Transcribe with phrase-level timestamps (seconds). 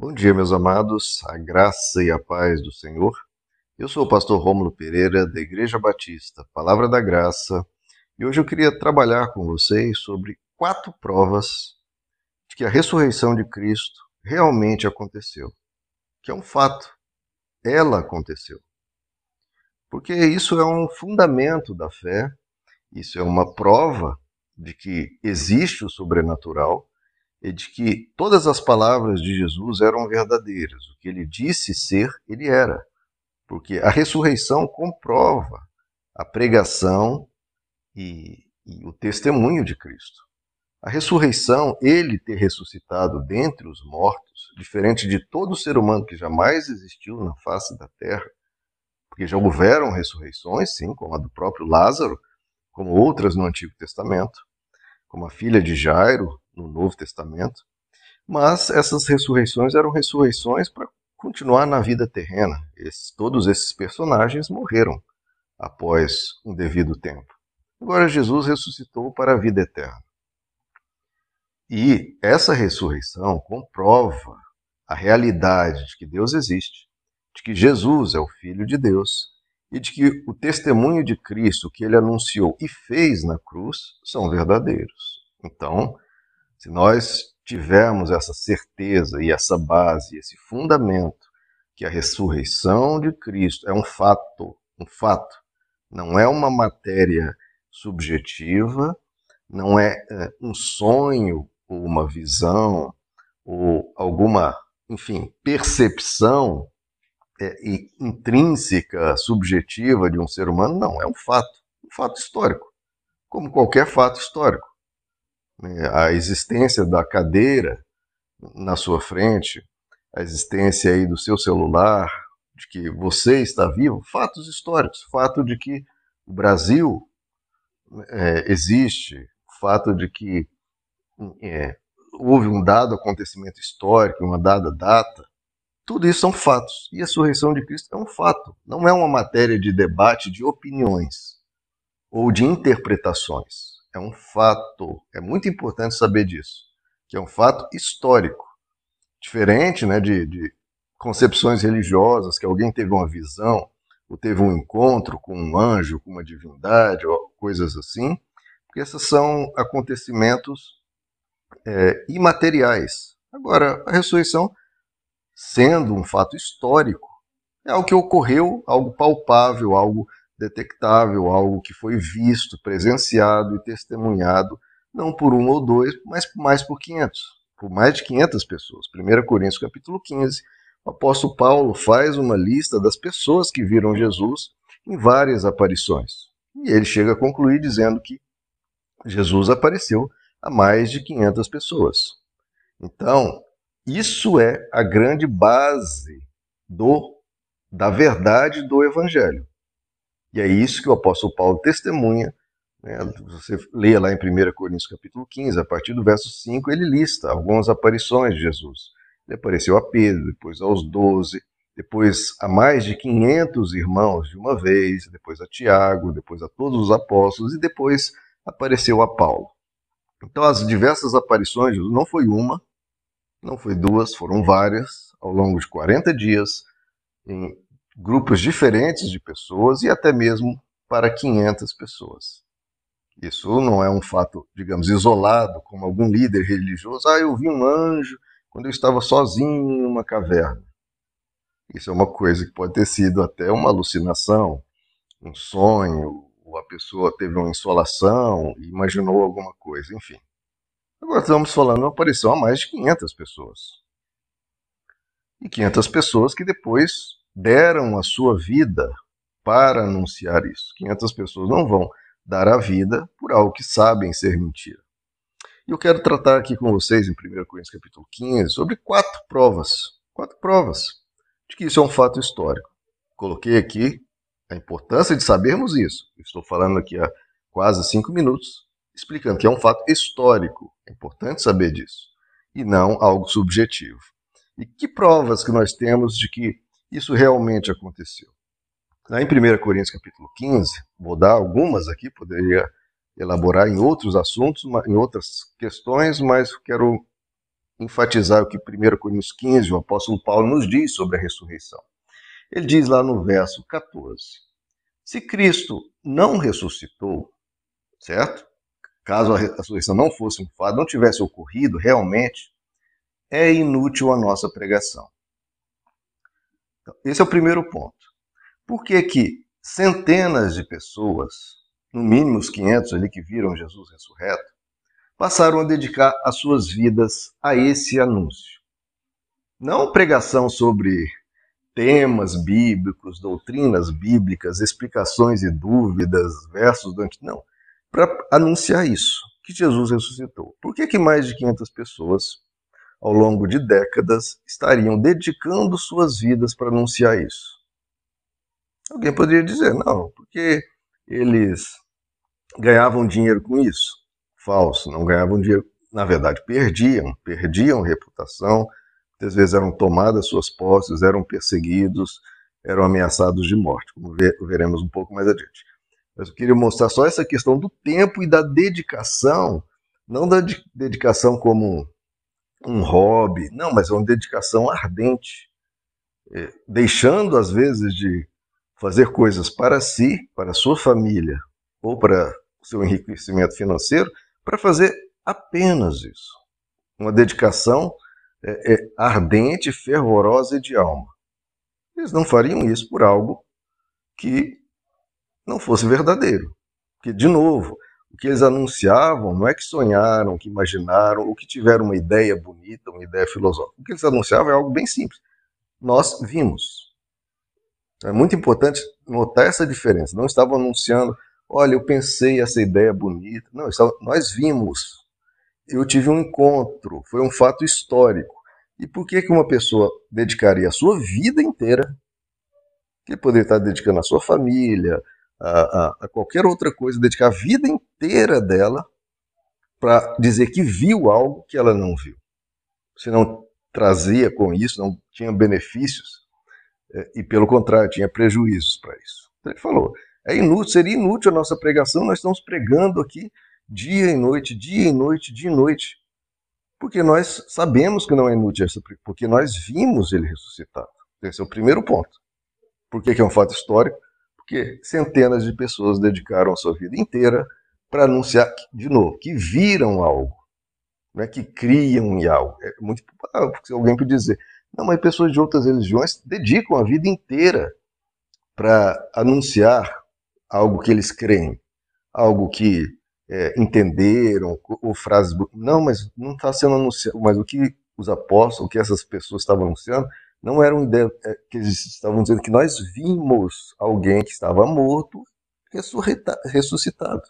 [0.00, 3.12] Bom dia, meus amados, a graça e a paz do Senhor.
[3.76, 7.66] Eu sou o pastor Rômulo Pereira, da Igreja Batista, Palavra da Graça,
[8.18, 11.74] e hoje eu queria trabalhar com vocês sobre quatro provas
[12.48, 15.52] de que a ressurreição de Cristo realmente aconteceu,
[16.22, 16.90] que é um fato,
[17.62, 18.58] ela aconteceu.
[19.90, 22.32] Porque isso é um fundamento da fé,
[22.90, 24.18] isso é uma prova
[24.56, 26.89] de que existe o sobrenatural
[27.42, 30.82] e de que todas as palavras de Jesus eram verdadeiras.
[30.90, 32.84] O que ele disse ser, ele era.
[33.46, 35.60] Porque a ressurreição comprova
[36.14, 37.28] a pregação
[37.94, 40.20] e, e o testemunho de Cristo.
[40.82, 46.68] A ressurreição, ele ter ressuscitado dentre os mortos, diferente de todo ser humano que jamais
[46.68, 48.24] existiu na face da terra,
[49.10, 52.18] porque já houveram ressurreições, sim, como a do próprio Lázaro,
[52.70, 54.40] como outras no Antigo Testamento,
[55.06, 57.64] como a filha de Jairo, no Novo Testamento,
[58.26, 62.56] mas essas ressurreições eram ressurreições para continuar na vida terrena.
[62.76, 65.02] Esses, todos esses personagens morreram
[65.58, 67.34] após um devido tempo.
[67.80, 70.02] Agora Jesus ressuscitou para a vida eterna.
[71.68, 74.36] E essa ressurreição comprova
[74.86, 76.88] a realidade de que Deus existe,
[77.36, 79.28] de que Jesus é o Filho de Deus
[79.70, 84.28] e de que o testemunho de Cristo que ele anunciou e fez na cruz são
[84.28, 85.20] verdadeiros.
[85.44, 85.96] Então,
[86.60, 91.26] se nós tivermos essa certeza e essa base, esse fundamento,
[91.74, 95.34] que a ressurreição de Cristo é um fato, um fato,
[95.90, 97.34] não é uma matéria
[97.70, 98.94] subjetiva,
[99.48, 102.94] não é, é um sonho ou uma visão
[103.42, 104.54] ou alguma,
[104.90, 106.68] enfim, percepção
[107.40, 107.56] é,
[107.98, 111.48] intrínseca, subjetiva de um ser humano, não, é um fato,
[111.82, 112.66] um fato histórico,
[113.30, 114.69] como qualquer fato histórico.
[115.62, 117.84] Né, a existência da cadeira
[118.54, 119.62] na sua frente,
[120.14, 122.10] a existência aí do seu celular,
[122.54, 125.84] de que você está vivo, fatos históricos, fato de que
[126.26, 127.02] o Brasil
[128.08, 129.28] é, existe,
[129.60, 130.48] fato de que
[131.42, 131.76] é,
[132.14, 135.26] houve um dado acontecimento histórico, uma dada data,
[135.84, 136.88] tudo isso são fatos.
[136.92, 140.42] E a ressurreição de Cristo é um fato, não é uma matéria de debate de
[140.42, 141.38] opiniões
[142.10, 145.02] ou de interpretações é um fato.
[145.14, 146.64] É muito importante saber disso,
[147.08, 148.46] que é um fato histórico.
[149.20, 150.54] Diferente né, de, de
[150.98, 153.68] concepções religiosas, que alguém teve uma visão,
[154.08, 158.18] ou teve um encontro com um anjo, com uma divindade, ou coisas assim,
[158.66, 160.80] porque esses são acontecimentos
[161.66, 163.16] é, imateriais.
[163.32, 164.54] Agora, a ressurreição,
[165.34, 167.08] sendo um fato histórico,
[167.66, 170.06] é algo que ocorreu, algo palpável, algo
[170.40, 174.58] detectável, algo que foi visto, presenciado e testemunhado,
[174.92, 177.20] não por um ou dois, mas mais por 500,
[177.58, 178.86] por mais de 500 pessoas.
[178.96, 180.40] 1 Coríntios capítulo 15,
[180.84, 184.50] o apóstolo Paulo faz uma lista das pessoas que viram Jesus
[184.86, 186.30] em várias aparições.
[186.64, 188.18] E ele chega a concluir dizendo que
[189.04, 190.08] Jesus apareceu
[190.42, 191.98] a mais de 500 pessoas.
[192.80, 193.42] Então,
[193.86, 196.22] isso é a grande base
[196.66, 197.20] do
[197.70, 199.46] da verdade do evangelho.
[200.32, 202.34] E é isso que o apóstolo Paulo testemunha.
[202.82, 202.98] Né?
[203.26, 207.30] Você lê lá em 1 Coríntios capítulo 15, a partir do verso 5, ele lista
[207.30, 208.90] algumas aparições de Jesus.
[209.28, 211.42] Ele apareceu a Pedro, depois aos doze,
[211.76, 216.78] depois a mais de 500 irmãos de uma vez, depois a Tiago, depois a todos
[216.80, 218.12] os apóstolos, e depois
[218.44, 219.48] apareceu a Paulo.
[220.22, 222.60] Então, as diversas aparições de Jesus não foi uma,
[223.42, 226.64] não foi duas, foram várias, ao longo de 40 dias,
[227.26, 227.56] em
[228.00, 232.42] grupos diferentes de pessoas e até mesmo para 500 pessoas.
[233.22, 237.06] Isso não é um fato, digamos, isolado, como algum líder religioso.
[237.06, 238.18] Ah, eu vi um anjo
[238.48, 240.64] quando eu estava sozinho em uma caverna.
[241.74, 244.62] Isso é uma coisa que pode ter sido até uma alucinação,
[245.22, 250.18] um sonho, ou a pessoa teve uma insolação e imaginou alguma coisa, enfim.
[251.00, 253.60] Agora estamos falando de uma aparição a mais de 500 pessoas.
[255.42, 258.90] E 500 pessoas que depois deram a sua vida
[259.42, 260.74] para anunciar isso.
[260.76, 261.88] 500 pessoas não vão
[262.24, 264.80] dar a vida por algo que sabem ser mentira.
[265.66, 269.98] E eu quero tratar aqui com vocês, em 1 Coríntios capítulo 15, sobre quatro provas.
[270.12, 271.00] Quatro provas
[271.48, 272.68] de que isso é um fato histórico.
[273.16, 274.00] Coloquei aqui
[274.50, 276.06] a importância de sabermos isso.
[276.18, 277.10] estou falando aqui há
[277.50, 280.72] quase cinco minutos, explicando que é um fato histórico.
[280.88, 282.08] É importante saber disso.
[282.54, 284.00] E não algo subjetivo.
[284.58, 288.28] E que provas que nós temos de que isso realmente aconteceu.
[289.10, 292.68] Em 1 Coríntios capítulo 15, vou dar algumas aqui, poderia
[293.16, 297.04] elaborar em outros assuntos, em outras questões, mas quero
[297.78, 301.80] enfatizar o que 1 Coríntios 15, o apóstolo Paulo nos diz sobre a ressurreição.
[302.52, 304.22] Ele diz lá no verso 14:
[305.04, 307.32] Se Cristo não ressuscitou,
[307.98, 308.46] certo?
[309.04, 312.52] Caso a ressurreição não fosse um fato, não tivesse ocorrido realmente,
[313.30, 315.08] é inútil a nossa pregação.
[316.90, 317.94] Então, esse é o primeiro ponto.
[318.66, 321.34] Por que que centenas de pessoas,
[321.92, 324.50] no mínimo os 500 ali que viram Jesus ressurreto,
[325.16, 328.60] passaram a dedicar as suas vidas a esse anúncio.
[329.58, 331.06] Não pregação sobre
[331.74, 337.42] temas bíblicos, doutrinas bíblicas, explicações e dúvidas, versos do não,
[337.90, 340.56] para anunciar isso, que Jesus ressuscitou.
[340.60, 342.42] Por que, que mais de 500 pessoas,
[343.00, 347.58] ao longo de décadas, estariam dedicando suas vidas para anunciar isso?
[348.90, 350.62] Alguém poderia dizer, não, porque
[351.06, 351.64] eles
[352.58, 354.00] ganhavam dinheiro com isso
[354.44, 358.66] falso, não ganhavam dinheiro, na verdade perdiam, perdiam reputação,
[359.12, 362.20] muitas vezes eram tomadas suas posses, eram perseguidos,
[362.64, 364.14] eram ameaçados de morte, como
[364.46, 365.64] veremos um pouco mais adiante.
[366.16, 369.62] Mas eu queria mostrar só essa questão do tempo e da dedicação,
[370.06, 370.44] não da
[370.74, 371.88] dedicação como
[372.66, 375.50] um hobby, não, mas é uma dedicação ardente,
[376.32, 378.28] é, deixando às vezes de
[378.76, 381.38] fazer coisas para si, para a sua família
[381.82, 382.30] ou para
[382.60, 384.10] o seu enriquecimento financeiro,
[384.44, 386.32] para fazer apenas isso.
[386.98, 387.94] Uma dedicação
[388.42, 391.06] é, é, ardente, fervorosa e de alma.
[391.96, 393.44] Eles não fariam isso por algo
[394.16, 394.58] que
[395.46, 396.54] não fosse verdadeiro.
[396.96, 397.76] Porque, de novo,
[398.12, 402.36] o que eles anunciavam não é que sonharam, que imaginaram, ou que tiveram uma ideia
[402.36, 403.80] bonita, uma ideia filosófica.
[403.80, 405.20] O que eles anunciavam é algo bem simples.
[405.80, 406.90] Nós vimos.
[408.04, 410.16] É muito importante notar essa diferença.
[410.16, 411.16] Não estavam anunciando
[411.52, 413.50] Olha, eu pensei essa ideia bonita.
[413.52, 413.68] Não,
[414.00, 415.04] nós vimos.
[415.66, 418.36] Eu tive um encontro, foi um fato histórico.
[418.78, 421.96] E por que, que uma pessoa dedicaria a sua vida inteira,
[423.04, 425.02] que poderia estar dedicando a sua família,
[425.40, 428.84] a, a, qualquer outra coisa, dedicar a vida inteira dela
[429.78, 432.16] para dizer que viu algo que ela não viu?
[432.96, 436.20] Se não trazia com isso, não tinha benefícios,
[436.92, 439.30] é, e pelo contrário, tinha prejuízos para isso.
[439.40, 439.92] Então ele falou:
[440.26, 443.32] é inútil, seria inútil a nossa pregação, nós estamos pregando aqui
[443.68, 445.96] dia e noite, dia e noite, dia e noite.
[446.78, 450.88] Porque nós sabemos que não é inútil essa porque nós vimos ele ressuscitado.
[451.22, 452.10] Esse é o primeiro ponto.
[452.90, 453.98] Por que, que é um fato histórico?
[454.50, 457.46] Porque centenas de pessoas dedicaram a sua vida inteira
[457.88, 460.34] para anunciar, de novo, que viram algo,
[461.14, 462.56] não é que criam em algo.
[462.60, 463.04] É muito
[463.52, 464.36] porque alguém pode dizer,
[464.76, 467.72] não, mas pessoas de outras religiões dedicam a vida inteira
[468.56, 469.88] para anunciar
[470.48, 471.60] algo que eles creem,
[472.12, 472.88] algo que
[473.30, 475.32] é, entenderam, ou frases.
[475.54, 477.20] Não, mas não está sendo anunciado.
[477.20, 480.08] Mas o que os apóstolos, o que essas pessoas estavam anunciando,
[480.42, 484.66] não era uma ideia é, que eles estavam dizendo que nós vimos alguém que estava
[484.66, 485.22] morto
[486.46, 487.22] ressuscitado.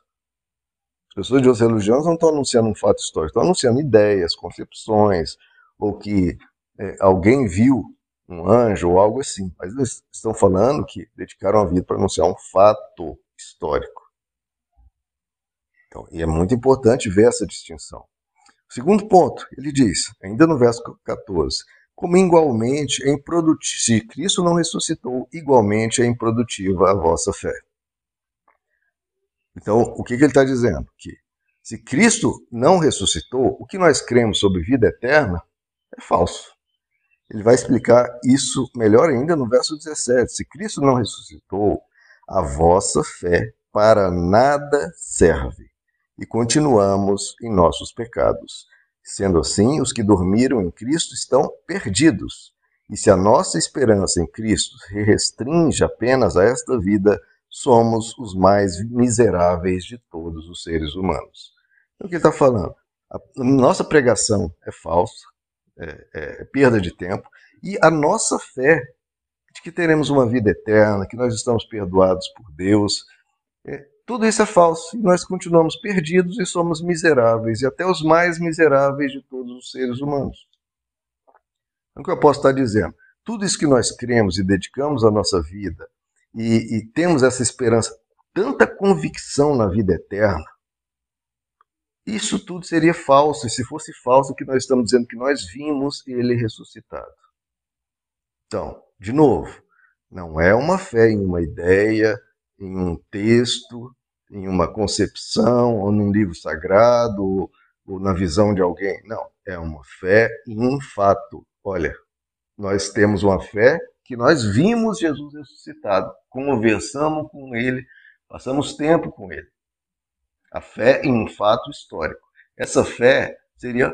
[1.08, 5.36] As pessoas de outras religiões não estão anunciando um fato histórico, estão anunciando ideias, concepções,
[5.78, 6.38] ou que
[6.78, 7.82] é, alguém viu
[8.28, 9.52] um anjo ou algo assim.
[9.58, 14.00] Mas eles estão falando que dedicaram a vida para anunciar um fato histórico.
[15.88, 18.04] Então, e é muito importante ver essa distinção.
[18.68, 21.64] segundo ponto, ele diz, ainda no verso 14,
[22.00, 27.52] como igualmente é improdutiva, se Cristo não ressuscitou, igualmente é improdutiva a vossa fé.
[29.54, 30.88] Então, o que, que ele está dizendo?
[30.96, 31.14] Que
[31.62, 35.42] se Cristo não ressuscitou, o que nós cremos sobre vida eterna
[35.94, 36.54] é falso.
[37.30, 40.32] Ele vai explicar isso melhor ainda no verso 17.
[40.32, 41.82] Se Cristo não ressuscitou,
[42.26, 45.68] a vossa fé para nada serve
[46.18, 48.66] e continuamos em nossos pecados.
[49.02, 52.52] Sendo assim, os que dormiram em Cristo estão perdidos.
[52.90, 58.34] E se a nossa esperança em Cristo se restringe apenas a esta vida, somos os
[58.34, 61.52] mais miseráveis de todos os seres humanos.
[61.94, 62.74] Então, o que ele está falando?
[63.10, 65.26] A nossa pregação é falsa,
[65.78, 67.28] é, é, perda de tempo,
[67.62, 68.80] e a nossa fé
[69.52, 73.04] de que teremos uma vida eterna, que nós estamos perdoados por Deus,
[73.66, 78.02] é, tudo isso é falso e nós continuamos perdidos e somos miseráveis, e até os
[78.02, 80.48] mais miseráveis de todos os seres humanos.
[81.92, 82.92] Então, o que eu posso estar dizendo?
[83.22, 85.88] Tudo isso que nós cremos e dedicamos a nossa vida
[86.34, 87.96] e, e temos essa esperança,
[88.34, 90.44] tanta convicção na vida eterna,
[92.04, 95.46] isso tudo seria falso, e se fosse falso, o que nós estamos dizendo que nós
[95.46, 97.14] vimos ele ressuscitado.
[98.48, 99.62] Então, de novo,
[100.10, 102.20] não é uma fé em uma ideia,
[102.58, 103.94] em um texto,
[104.30, 107.50] em uma concepção, ou num livro sagrado,
[107.86, 109.00] ou, na visão de alguém.
[109.04, 111.46] Não, é uma fé em um fato.
[111.64, 111.94] Olha,
[112.56, 117.84] nós temos uma fé que nós vimos Jesus ressuscitado, conversamos com ele,
[118.28, 119.48] passamos tempo com ele.
[120.52, 122.26] A fé em um fato histórico.
[122.56, 123.92] Essa fé seria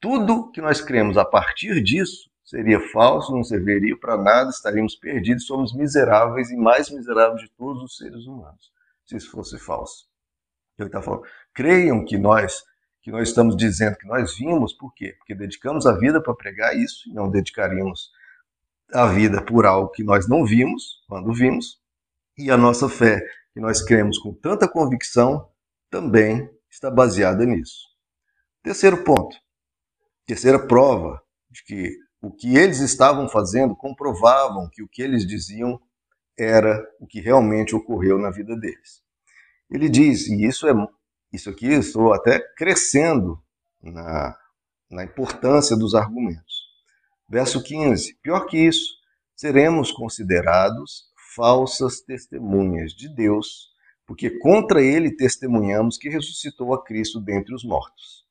[0.00, 5.46] tudo que nós cremos a partir disso seria falso, não serviria para nada, estaríamos perdidos,
[5.46, 8.70] somos miseráveis e mais miseráveis de todos os seres humanos,
[9.04, 10.06] se isso fosse falso.
[10.78, 12.62] Ele está falando, creiam que nós
[13.04, 15.14] que nós estamos dizendo que nós vimos, por quê?
[15.18, 18.10] Porque dedicamos a vida para pregar isso, e não dedicaríamos
[18.94, 21.78] a vida por algo que nós não vimos, quando vimos,
[22.38, 23.20] e a nossa fé,
[23.52, 25.46] que nós cremos com tanta convicção,
[25.90, 27.88] também está baseada nisso.
[28.62, 29.36] Terceiro ponto,
[30.24, 35.78] terceira prova de que o que eles estavam fazendo comprovavam que o que eles diziam
[36.38, 39.02] era o que realmente ocorreu na vida deles.
[39.70, 40.74] Ele diz, e isso é
[41.32, 43.42] isso aqui estou até crescendo
[43.82, 44.36] na,
[44.88, 46.62] na importância dos argumentos.
[47.28, 48.94] Verso 15: Pior que isso,
[49.34, 53.72] seremos considerados falsas testemunhas de Deus,
[54.06, 58.24] porque contra ele testemunhamos que ressuscitou a Cristo dentre os mortos.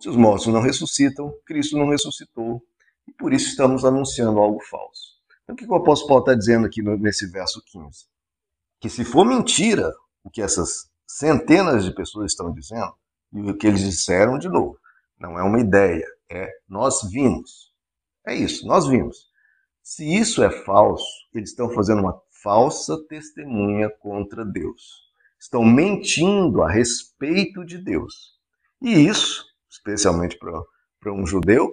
[0.00, 2.60] Se os mortos não ressuscitam, Cristo não ressuscitou,
[3.06, 5.07] e por isso estamos anunciando algo falso.
[5.48, 8.06] Então, o que o apóstolo Paulo está dizendo aqui nesse verso 15?
[8.80, 12.94] Que se for mentira o que essas centenas de pessoas estão dizendo,
[13.32, 14.78] e o que eles disseram, de novo,
[15.18, 17.72] não é uma ideia, é nós vimos.
[18.26, 19.26] É isso, nós vimos.
[19.82, 25.08] Se isso é falso, eles estão fazendo uma falsa testemunha contra Deus.
[25.40, 28.38] Estão mentindo a respeito de Deus.
[28.82, 31.70] E isso, especialmente para um judeu,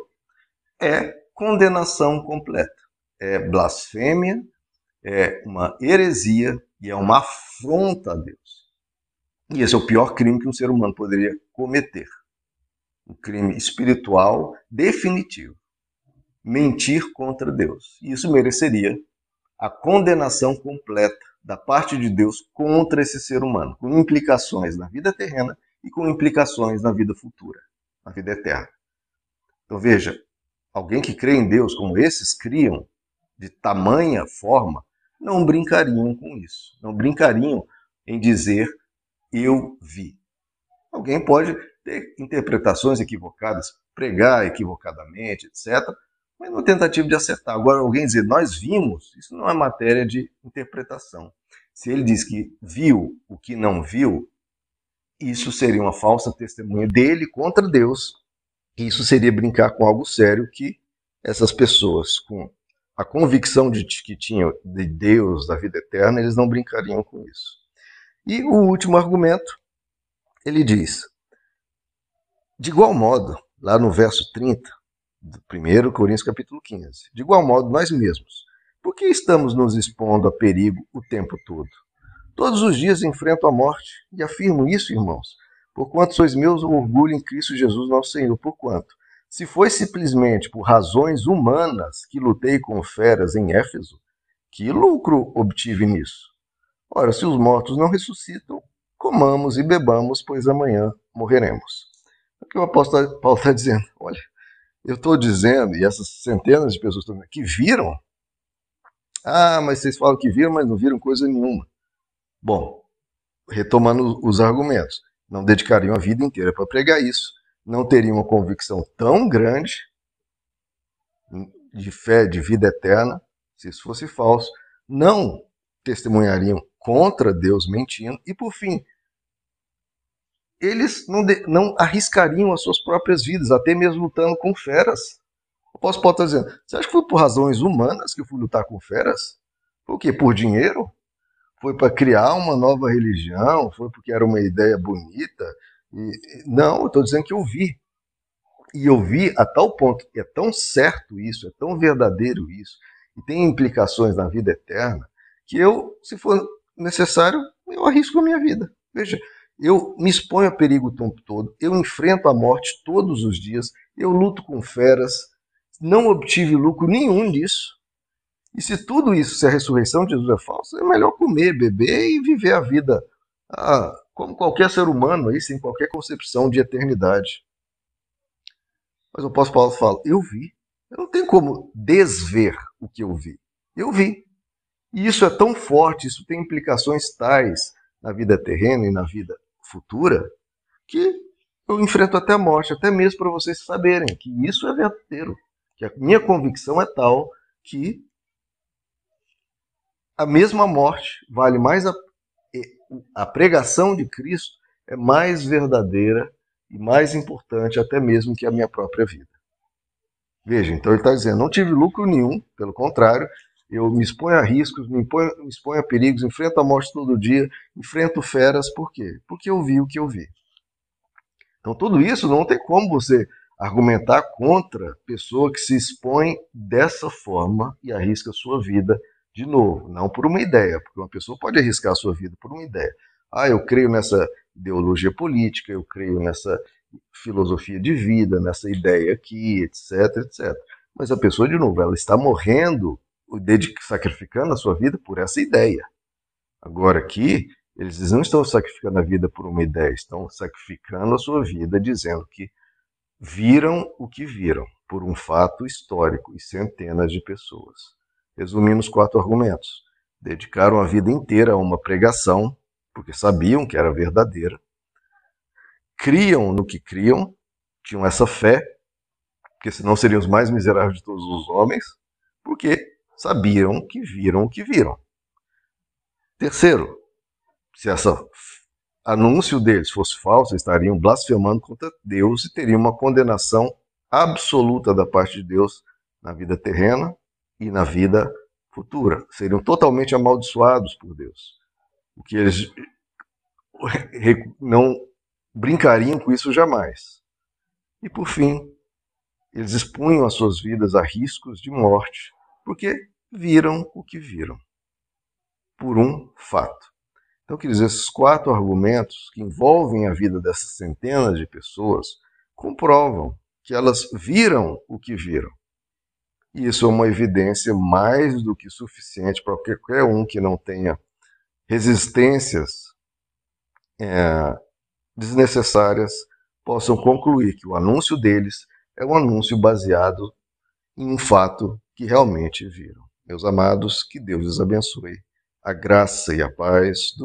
[0.81, 2.84] é condenação completa.
[3.19, 4.43] É blasfêmia,
[5.03, 8.65] é uma heresia e é uma afronta a Deus.
[9.53, 12.07] E esse é o pior crime que um ser humano poderia cometer.
[13.07, 15.55] Um crime espiritual definitivo.
[16.43, 17.99] Mentir contra Deus.
[18.01, 18.97] E isso mereceria
[19.57, 25.13] a condenação completa da parte de Deus contra esse ser humano, com implicações na vida
[25.13, 27.59] terrena e com implicações na vida futura,
[28.03, 28.67] na vida eterna.
[29.65, 30.19] Então veja,
[30.73, 32.87] alguém que crê em Deus como esses criam,
[33.37, 34.83] de tamanha forma,
[35.19, 36.77] não brincariam com isso.
[36.81, 37.65] Não brincariam
[38.05, 38.67] em dizer
[39.31, 40.17] eu vi.
[40.91, 45.83] Alguém pode ter interpretações equivocadas, pregar equivocadamente, etc.,
[46.37, 47.55] mas uma tentativa de acertar.
[47.55, 51.31] Agora, alguém dizer nós vimos, isso não é matéria de interpretação.
[51.73, 54.29] Se ele diz que viu o que não viu,
[55.19, 58.15] isso seria uma falsa testemunha dele contra Deus.
[58.77, 60.77] Isso seria brincar com algo sério que
[61.23, 62.49] essas pessoas, com
[62.95, 67.59] a convicção de que tinham de Deus, da vida eterna, eles não brincariam com isso.
[68.25, 69.59] E o último argumento,
[70.45, 71.03] ele diz:
[72.57, 74.69] de igual modo, lá no verso 30,
[75.21, 78.45] do 1 Coríntios capítulo 15, de igual modo nós mesmos,
[78.81, 81.67] por que estamos nos expondo a perigo o tempo todo?
[82.35, 85.35] Todos os dias enfrento a morte, e afirmo isso, irmãos,
[85.73, 88.95] porquanto sois meus orgulho em Cristo Jesus nosso Senhor, porquanto,
[89.29, 93.99] se foi simplesmente por razões humanas que lutei com feras em Éfeso,
[94.51, 96.33] que lucro obtive nisso?
[96.89, 98.61] Ora, se os mortos não ressuscitam,
[98.97, 101.89] comamos e bebamos, pois amanhã morreremos.
[102.41, 103.83] É o que o apóstolo Paulo está dizendo.
[103.99, 104.19] Olha,
[104.85, 107.97] eu estou dizendo, e essas centenas de pessoas que viram.
[109.25, 111.67] Ah, mas vocês falam que viram, mas não viram coisa nenhuma.
[112.41, 112.81] Bom,
[113.49, 117.33] retomando os argumentos, não dedicariam a vida inteira para pregar isso,
[117.65, 119.73] não teriam uma convicção tão grande
[121.73, 123.21] de fé, de vida eterna,
[123.57, 124.49] se isso fosse falso,
[124.87, 125.43] não
[125.83, 128.19] testemunhariam contra Deus mentindo.
[128.25, 128.83] E por fim,
[130.59, 135.19] eles não, de, não arriscariam as suas próprias vidas, até mesmo lutando com feras.
[135.73, 138.39] O apóstolo Paulo está dizendo: você acha que foi por razões humanas que eu fui
[138.39, 139.37] lutar com feras?
[139.87, 140.13] O quê?
[140.13, 140.89] Por dinheiro?
[141.61, 143.71] Foi para criar uma nova religião?
[143.71, 145.45] Foi porque era uma ideia bonita?
[146.45, 147.77] Não, eu estou dizendo que eu vi.
[148.73, 152.77] E eu vi a tal ponto, é tão certo isso, é tão verdadeiro isso,
[153.17, 155.07] e tem implicações na vida eterna,
[155.47, 156.45] que eu, se for
[156.77, 157.39] necessário,
[157.69, 158.69] eu arrisco a minha vida.
[158.93, 159.17] Veja,
[159.57, 163.71] eu me exponho a perigo o tempo todo, eu enfrento a morte todos os dias,
[163.95, 165.13] eu luto com feras,
[165.79, 167.75] não obtive lucro nenhum disso.
[168.57, 172.09] E se tudo isso, se a ressurreição de Jesus é falsa, é melhor comer, beber
[172.09, 173.01] e viver a vida
[173.49, 177.45] ah, como qualquer ser humano, aí, sem qualquer concepção de eternidade.
[179.13, 180.55] Mas o apóstolo Paulo fala: Eu vi.
[180.89, 183.37] Eu não tenho como desver o que eu vi.
[183.75, 184.25] Eu vi.
[184.93, 189.37] E isso é tão forte, isso tem implicações tais na vida terrena e na vida
[189.61, 190.23] futura,
[190.87, 191.13] que
[191.67, 195.35] eu enfrento até a morte, até mesmo para vocês saberem que isso é verdadeiro,
[195.75, 197.29] que a minha convicção é tal
[197.63, 198.05] que
[200.15, 201.93] a mesma morte vale mais a,
[203.13, 204.55] a pregação de Cristo
[204.87, 206.31] é mais verdadeira
[206.69, 209.27] e mais importante até mesmo que a minha própria vida.
[210.45, 213.27] Veja, então ele está dizendo, não tive lucro nenhum, pelo contrário,
[213.69, 217.19] eu me exponho a riscos, me, imponho, me exponho a perigos, enfrento a morte todo
[217.19, 219.19] dia, enfrento feras, por quê?
[219.27, 220.27] Porque eu vi o que eu vi.
[221.59, 223.27] Então tudo isso não tem como você
[223.57, 228.99] argumentar contra pessoa que se expõe dessa forma e arrisca sua vida
[229.35, 232.53] de novo, não por uma ideia, porque uma pessoa pode arriscar a sua vida por
[232.53, 232.93] uma ideia.
[233.31, 234.25] Ah, eu creio nessa
[234.55, 236.57] ideologia política, eu creio nessa
[237.13, 240.55] filosofia de vida, nessa ideia aqui, etc, etc.
[240.95, 242.97] Mas a pessoa, de novo, ela está morrendo,
[243.81, 245.85] sacrificando a sua vida por essa ideia.
[246.61, 251.43] Agora aqui, eles não estão sacrificando a vida por uma ideia, estão sacrificando a sua
[251.43, 252.49] vida dizendo que
[253.19, 257.95] viram o que viram por um fato histórico e centenas de pessoas.
[258.37, 259.83] Resumindo os quatro argumentos.
[260.19, 262.57] Dedicaram a vida inteira a uma pregação,
[262.93, 264.59] porque sabiam que era verdadeira.
[265.97, 267.33] Criam no que criam,
[267.83, 268.61] tinham essa fé,
[269.53, 271.85] porque senão seriam os mais miseráveis de todos os homens,
[272.43, 272.77] porque
[273.15, 274.99] sabiam que viram o que viram.
[276.37, 276.99] Terceiro,
[277.75, 278.21] se essa
[279.05, 283.73] anúncio deles fosse falso, estariam blasfemando contra Deus e teriam uma condenação
[284.11, 285.83] absoluta da parte de Deus
[286.21, 287.15] na vida terrena
[287.59, 288.31] e na vida
[288.73, 289.25] futura.
[289.31, 291.59] Seriam totalmente amaldiçoados por Deus.
[292.15, 292.71] O que eles
[294.59, 294.95] não
[295.53, 297.21] brincariam com isso jamais.
[298.01, 298.71] E por fim,
[299.53, 302.31] eles expunham as suas vidas a riscos de morte,
[302.65, 302.93] porque
[303.31, 304.57] viram o que viram.
[305.77, 306.93] Por um fato.
[307.43, 312.07] Então, quer dizer, esses quatro argumentos que envolvem a vida dessas centenas de pessoas
[312.55, 315.49] comprovam que elas viram o que viram.
[316.55, 320.97] E isso é uma evidência mais do que suficiente para qualquer um que não tenha
[321.67, 322.93] resistências
[323.99, 324.57] é,
[325.15, 326.13] desnecessárias
[326.63, 328.65] possam concluir que o anúncio deles
[328.97, 330.33] é um anúncio baseado
[330.97, 333.03] em um fato que realmente viram.
[333.25, 335.17] Meus amados, que Deus os abençoe.
[335.63, 337.23] A graça e a paz do